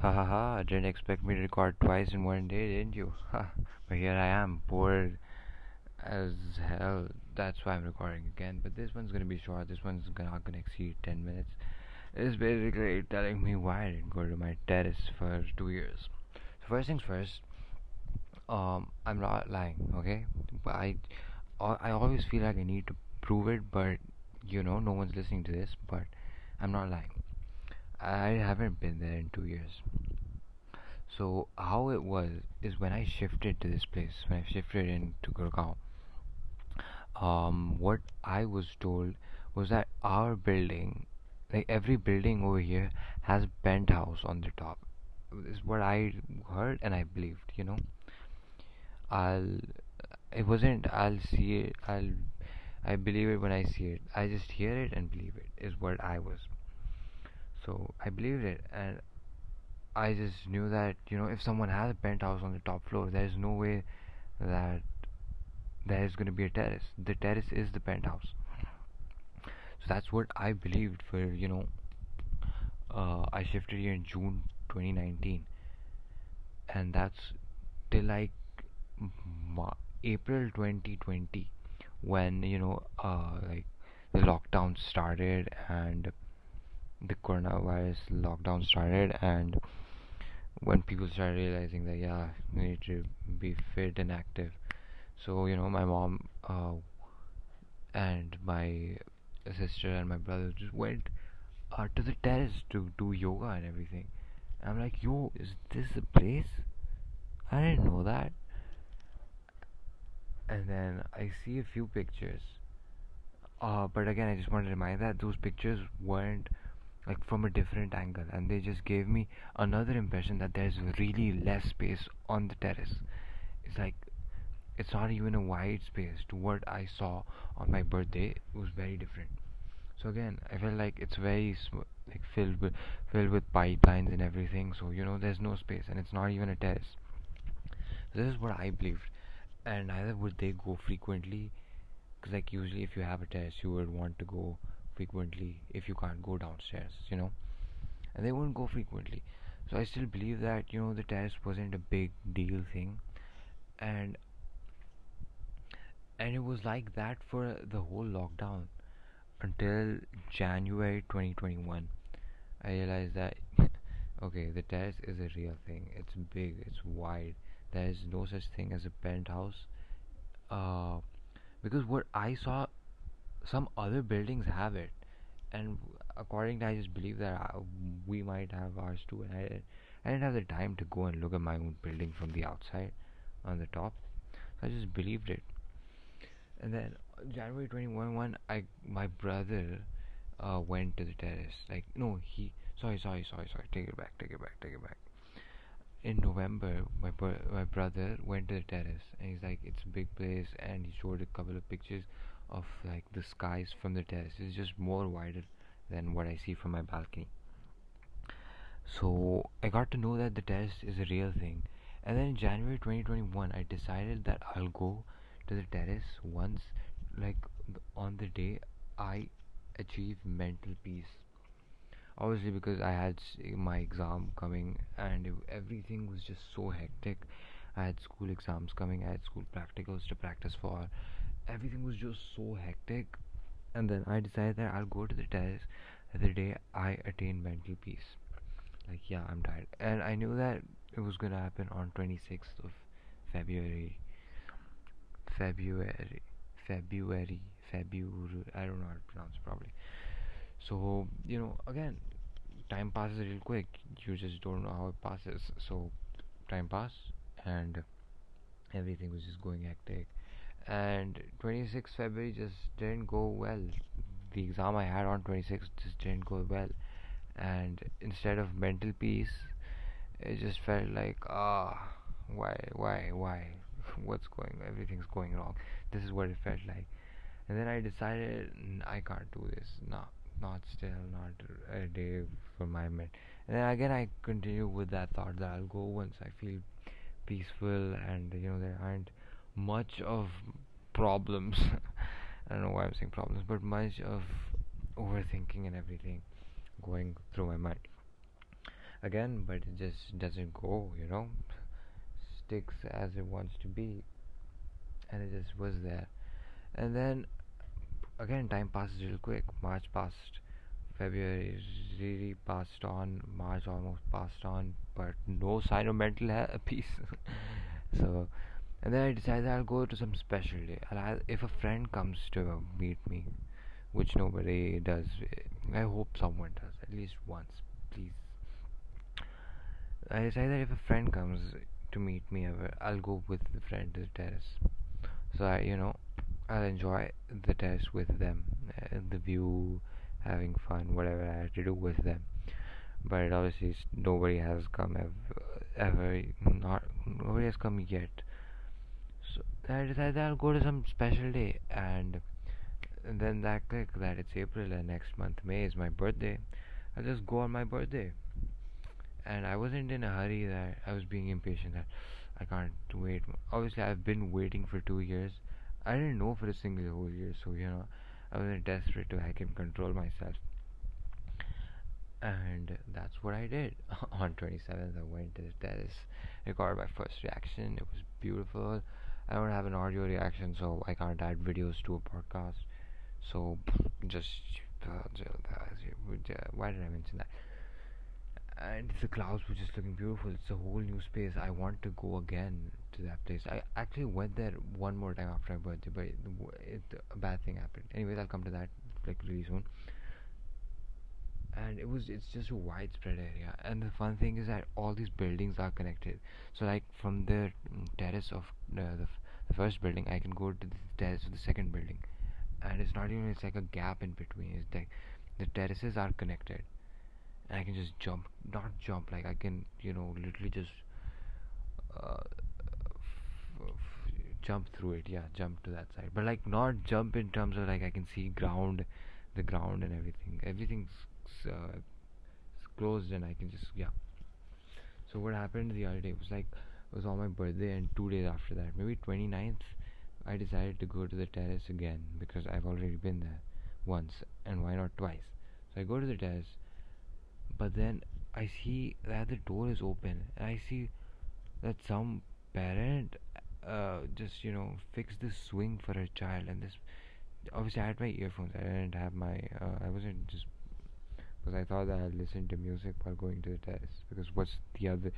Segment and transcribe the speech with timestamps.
[0.00, 3.12] Ha ha ha, didn't expect me to record twice in one day, didn't you?
[3.32, 3.50] Ha,
[3.86, 5.18] but here I am, bored
[6.02, 6.32] as
[6.66, 7.06] hell.
[7.36, 8.60] That's why I'm recording again.
[8.62, 11.50] But this one's gonna be short, this one's not gonna exceed 10 minutes.
[12.14, 16.08] It's basically telling me why I didn't go to my terrace for two years.
[16.32, 17.40] So, first things first,
[18.48, 20.24] um, I'm not lying, okay?
[20.64, 20.96] I,
[21.60, 23.98] I always feel like I need to prove it, but
[24.48, 26.04] you know, no one's listening to this, but
[26.58, 27.19] I'm not lying.
[28.02, 29.82] I haven't been there in two years.
[31.16, 32.30] So how it was
[32.62, 35.76] is when I shifted to this place, when I shifted into Gurgaon,
[37.20, 39.14] um, what I was told
[39.54, 41.06] was that our building,
[41.52, 42.90] like every building over here,
[43.22, 44.78] has penthouse on the top.
[45.46, 46.14] Is what I
[46.50, 47.52] heard and I believed.
[47.56, 47.78] You know,
[49.10, 49.58] I'll.
[50.32, 50.86] It wasn't.
[50.92, 51.76] I'll see it.
[51.86, 52.10] I'll.
[52.84, 54.00] I believe it when I see it.
[54.16, 55.64] I just hear it and believe it.
[55.64, 56.38] Is what I was.
[57.64, 59.00] So I believed it, and
[59.94, 63.10] I just knew that you know if someone has a penthouse on the top floor,
[63.10, 63.84] there is no way
[64.40, 64.82] that
[65.86, 66.84] there is going to be a terrace.
[66.98, 68.34] The terrace is the penthouse.
[69.44, 71.66] So that's what I believed for you know.
[72.90, 75.44] Uh, I shifted here in June 2019,
[76.74, 77.32] and that's
[77.90, 78.32] till like
[79.46, 81.50] Ma- April 2020
[82.00, 83.66] when you know uh, like
[84.12, 86.10] the lockdown started and
[87.06, 89.58] the coronavirus lockdown started and
[90.62, 93.04] when people started realizing that yeah we need to
[93.38, 94.52] be fit and active.
[95.24, 96.74] So you know my mom uh,
[97.94, 98.96] and my
[99.58, 101.08] sister and my brother just went
[101.76, 104.08] uh, to the terrace to do yoga and everything.
[104.64, 106.50] I'm like yo is this the place?
[107.50, 108.32] I didn't know that.
[110.48, 112.42] And then i see a few pictures.
[113.60, 116.48] Uh, but again i just want to remind that those pictures weren't
[117.06, 121.32] like from a different angle and they just gave me another impression that there's really
[121.44, 122.94] less space on the terrace.
[123.64, 123.94] It's like
[124.78, 127.22] it's not even a wide space to what i saw
[127.56, 128.30] on my birthday.
[128.30, 129.30] It was very different.
[130.02, 132.74] So again i felt like it's very sm- like filled with
[133.12, 134.72] filled with pipelines and everything.
[134.78, 136.96] So you know there's no space and it's not even a terrace.
[138.14, 139.08] This is what i believed
[139.64, 141.52] and neither would they go frequently
[142.20, 144.58] because like usually if you have a terrace you would want to go
[145.00, 147.30] frequently if you can't go downstairs, you know.
[148.14, 149.22] And they won't go frequently.
[149.70, 152.98] So I still believe that, you know, the test wasn't a big deal thing.
[153.78, 154.18] And
[156.18, 158.64] and it was like that for the whole lockdown
[159.40, 160.00] until
[160.30, 161.88] January 2021.
[162.62, 163.36] I realized that
[164.22, 165.88] okay, the test is a real thing.
[165.96, 167.36] It's big, it's wide.
[167.72, 169.64] There is no such thing as a penthouse.
[170.50, 170.98] Uh,
[171.62, 172.66] because what I saw
[173.50, 174.90] some other buildings have it.
[175.52, 175.78] And
[176.16, 177.60] according to I just believe that I, uh,
[178.06, 179.22] we might have ours too.
[179.22, 179.60] And I,
[180.04, 182.44] I didn't have the time to go and look at my own building from the
[182.44, 182.92] outside
[183.44, 183.92] on the top.
[184.60, 185.42] So I just believed it.
[186.60, 186.94] And then
[187.34, 189.78] January 21 I my brother
[190.38, 191.54] uh, went to the terrace.
[191.68, 193.68] Like no he sorry sorry sorry sorry.
[193.72, 194.96] Take it back take it back take it back.
[196.02, 199.02] In November my bro- my brother went to the terrace.
[199.18, 200.46] And he's like it's a big place.
[200.58, 202.04] And he showed a couple of pictures
[202.50, 205.42] of like the skies from the terrace is just more wider
[205.90, 207.28] than what I see from my balcony.
[208.98, 211.62] So I got to know that the terrace is a real thing.
[212.04, 215.04] And then in January 2021, I decided that I'll go
[215.46, 216.62] to the terrace once,
[217.16, 217.36] like
[217.96, 218.60] on the day
[218.98, 219.28] I
[219.78, 221.18] achieve mental peace.
[222.18, 223.20] Obviously, because I had
[223.56, 227.18] my exam coming and everything was just so hectic.
[227.76, 230.88] I had school exams coming, I had school practicals to practice for,
[231.52, 233.06] everything was just so hectic
[233.74, 235.62] and then I decided that I'll go to the terrace
[236.14, 238.16] the day I attain mental peace.
[238.88, 239.68] Like yeah, I'm tired.
[239.80, 240.62] And I knew that
[240.96, 242.70] it was gonna happen on twenty sixth of
[243.32, 243.98] February.
[245.38, 246.22] February
[246.66, 247.40] February
[247.70, 249.72] February I don't know how to pronounce it properly.
[250.60, 251.96] So, you know, again,
[252.70, 253.66] time passes real quick.
[254.06, 255.42] You just don't know how it passes.
[255.68, 255.90] So
[256.48, 257.12] time passed
[257.44, 257.82] and
[258.74, 260.08] everything was just going hectic
[260.70, 263.60] and 26 February just didn't go well.
[264.34, 266.68] The exam I had on 26 just didn't go well,
[267.36, 269.32] and instead of mental peace,
[270.20, 271.88] it just felt like ah,
[272.34, 273.48] why, why, why?
[274.04, 274.60] What's going?
[274.66, 275.54] Everything's going wrong.
[275.92, 276.86] This is what it felt like,
[277.48, 278.50] and then I decided
[278.86, 279.68] I can't do this.
[279.90, 280.00] No,
[280.42, 281.32] not still, not
[281.74, 282.22] a day
[282.58, 283.10] for my mind.
[283.48, 286.60] And then again, I continue with that thought that I'll go once I feel
[287.26, 289.10] peaceful and you know there aren't
[289.56, 290.28] much of
[291.00, 291.56] problems
[292.50, 294.22] I don't know why I'm saying problems but much of
[294.96, 296.22] overthinking and everything
[296.82, 297.80] going through my mind
[299.02, 301.28] again, but it just doesn't go, you know,
[302.38, 304.02] sticks as it wants to be,
[305.10, 306.08] and it just was there.
[306.74, 307.26] And then
[308.18, 309.44] again, time passes real quick.
[309.62, 310.40] March passed,
[310.98, 311.58] February
[311.98, 316.84] really passed on, March almost passed on, but no sign of mental peace.
[317.98, 318.28] so,
[318.82, 320.78] and then I decided I'll go to some special day.
[320.90, 323.26] I'll, if a friend comes to meet me,
[323.92, 325.06] which nobody does,
[325.74, 327.52] I hope someone does at least once,
[327.90, 328.12] please.
[330.10, 331.40] I that if a friend comes
[331.92, 332.48] to meet me
[332.80, 334.58] I'll go with the friend to the terrace.
[335.36, 335.94] So I, you know,
[336.48, 337.10] I'll enjoy
[337.46, 338.44] the terrace with them,
[338.80, 339.80] uh, the view,
[340.24, 342.22] having fun, whatever I have to do with them.
[343.04, 348.10] But obviously, nobody has come ever, ever not nobody has come yet.
[349.68, 352.20] I decided I'll go to some special day, and,
[353.04, 356.38] and then that click that it's April and next month May is my birthday.
[356.96, 358.12] I'll just go on my birthday,
[359.24, 361.86] and I wasn't in a hurry that I was being impatient that
[362.38, 363.22] I can't wait.
[363.52, 365.32] Obviously, I've been waiting for two years.
[365.86, 367.84] I didn't know for a single whole year, so you know
[368.32, 370.34] I wasn't desperate to I can control myself.
[372.22, 373.76] And that's what I did.
[374.12, 375.94] On 27th, I went to the terrace,
[376.46, 377.74] recorded my first reaction.
[377.78, 378.82] It was beautiful.
[379.28, 382.58] I don't have an audio reaction, so I can't add videos to a podcast.
[383.32, 383.58] So
[384.06, 384.28] just
[384.86, 385.08] uh,
[386.52, 387.26] why did I mention that?
[388.58, 390.30] And the clouds were just looking beautiful.
[390.30, 391.32] It's a whole new space.
[391.40, 393.42] I want to go again to that place.
[393.46, 396.16] I actually went there one more time after my birthday, but it,
[396.60, 397.84] it, a bad thing happened.
[397.94, 398.68] Anyways, I'll come to that
[399.06, 399.64] like really soon.
[401.56, 403.54] And it was it's just a widespread area.
[403.64, 406.20] And the fun thing is that all these buildings are connected.
[406.54, 407.52] So like from the
[407.98, 409.08] terrace of the, the,
[409.48, 411.98] the first building, I can go to the terrace of the second building,
[412.62, 414.64] and it's not even it's like a gap in between.
[414.64, 414.88] It's like
[415.38, 416.62] the terraces are connected,
[417.48, 420.70] and I can just jump, not jump like I can you know literally just.
[421.96, 422.22] Uh,
[424.42, 427.68] jump through it yeah jump to that side but like not jump in terms of
[427.68, 428.84] like i can see ground
[429.36, 430.88] the ground and everything everything's
[431.46, 431.78] uh,
[432.76, 433.86] closed and i can just yeah.
[435.12, 436.46] So what happened the other day was like
[436.92, 439.64] it was on my birthday and two days after that maybe 29th
[440.26, 443.40] i decided to go to the terrace again because i've already been there
[443.86, 445.26] once and why not twice?
[445.74, 446.56] So i go to the terrace
[447.58, 448.02] but then
[448.34, 450.90] i see that the door is open and i see
[451.62, 452.22] that some
[452.52, 453.16] parent
[453.66, 456.72] uh, just you know fixed this swing for a child and this
[457.52, 460.46] obviously I had my earphones I didn't have my uh, I wasn't just
[461.50, 463.92] because I thought that I'd listen to music while going to the test.
[464.08, 465.12] because what's the other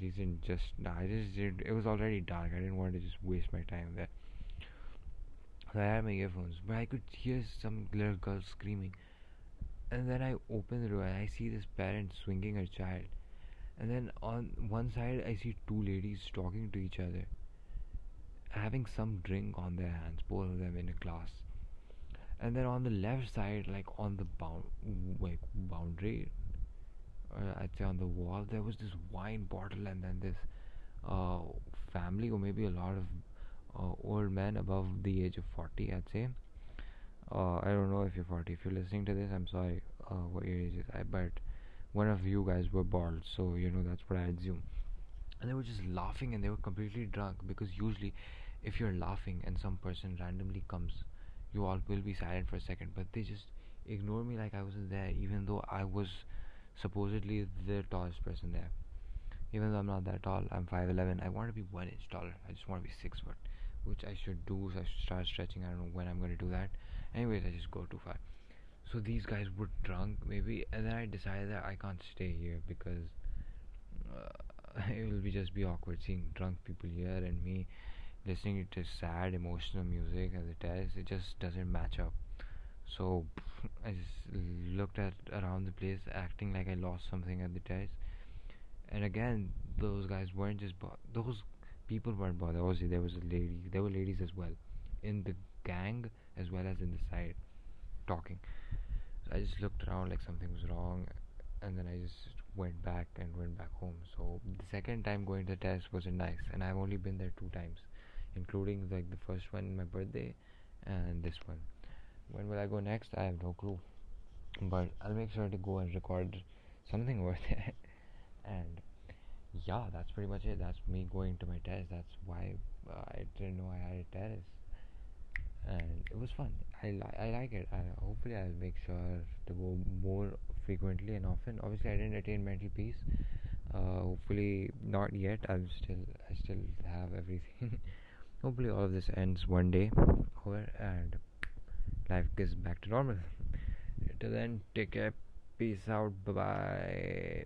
[0.00, 3.52] reason just I just did it was already dark I didn't want to just waste
[3.52, 4.08] my time there
[5.72, 8.94] so I had my earphones but I could hear some little girl screaming
[9.90, 13.06] and then I open the door and I see this parent swinging her child
[13.78, 17.26] and then on one side I see two ladies talking to each other
[18.50, 21.28] having some drink on their hands, both of them in a glass.
[22.40, 24.64] And then on the left side, like on the bound,
[25.20, 26.30] like boundary,
[27.34, 30.36] uh, I'd say on the wall, there was this wine bottle, and then this
[31.08, 31.40] uh,
[31.92, 33.04] family, or maybe a lot of
[33.78, 36.28] uh, old men above the age of 40, I'd say.
[37.30, 38.52] Uh, I don't know if you're 40.
[38.52, 40.84] If you're listening to this, I'm sorry uh, what your age is.
[40.94, 41.30] I, but
[41.92, 44.62] one of you guys were bald, so you know that's what I assume
[45.40, 48.12] and they were just laughing and they were completely drunk because usually
[48.62, 50.92] if you're laughing and some person randomly comes
[51.52, 53.44] you all will be silent for a second but they just
[53.86, 56.08] ignore me like I wasn't there even though I was
[56.80, 58.70] supposedly the tallest person there.
[59.52, 62.34] Even though I'm not that tall I'm 5'11 I want to be one inch taller.
[62.48, 63.36] I just want to be 6 foot
[63.84, 65.64] which I should do so I should start stretching.
[65.64, 66.70] I don't know when I'm going to do that.
[67.14, 68.16] Anyways I just go too far.
[68.92, 72.60] So these guys were drunk maybe and then I decided that I can't stay here
[72.68, 73.08] because
[74.14, 77.66] uh, it will be just be awkward seeing drunk people here and me
[78.28, 82.12] listening to sad emotional music as it is it just doesn't match up.
[82.96, 83.26] So
[83.86, 84.36] i just
[84.76, 87.90] looked at around the place acting like i lost something at the test.
[88.90, 91.42] And again those guys weren't just bo- those
[91.86, 92.60] people weren't bothered.
[92.60, 94.54] Obviously there was a lady there were ladies as well
[95.02, 97.34] in the gang as well as in the side
[98.06, 98.38] talking.
[99.26, 101.06] So i just looked around like something was wrong
[101.62, 102.16] and then i just
[102.56, 103.96] went back and went back home.
[104.16, 107.32] So the second time going to the test wasn't nice, and I've only been there
[107.38, 107.78] two times,
[108.38, 110.34] including like the first one, my birthday,
[110.86, 111.58] and this one.
[112.30, 113.10] When will I go next?
[113.16, 113.78] I have no clue,
[114.62, 116.36] but I'll make sure to go and record
[116.90, 117.74] something worth it.
[118.44, 118.80] and
[119.66, 120.58] yeah, that's pretty much it.
[120.60, 121.90] That's me going to my test.
[121.90, 122.56] That's why
[122.90, 124.42] uh, I didn't know I had a test,
[125.66, 126.52] and it was fun.
[126.82, 127.68] I, li- I like it.
[128.02, 130.34] Hopefully, I'll make sure to go more
[130.66, 131.60] frequently and often.
[131.62, 132.96] Obviously, I didn't attain mental peace.
[133.74, 135.40] Uh, hopefully, not yet.
[135.48, 137.80] I'm still, I still have everything.
[138.42, 139.90] hopefully, all of this ends one day,
[140.46, 141.16] over and
[142.08, 143.16] life gets back to normal.
[144.20, 145.14] Till then, take care.
[145.58, 146.12] Peace out.
[146.24, 147.44] Bye bye.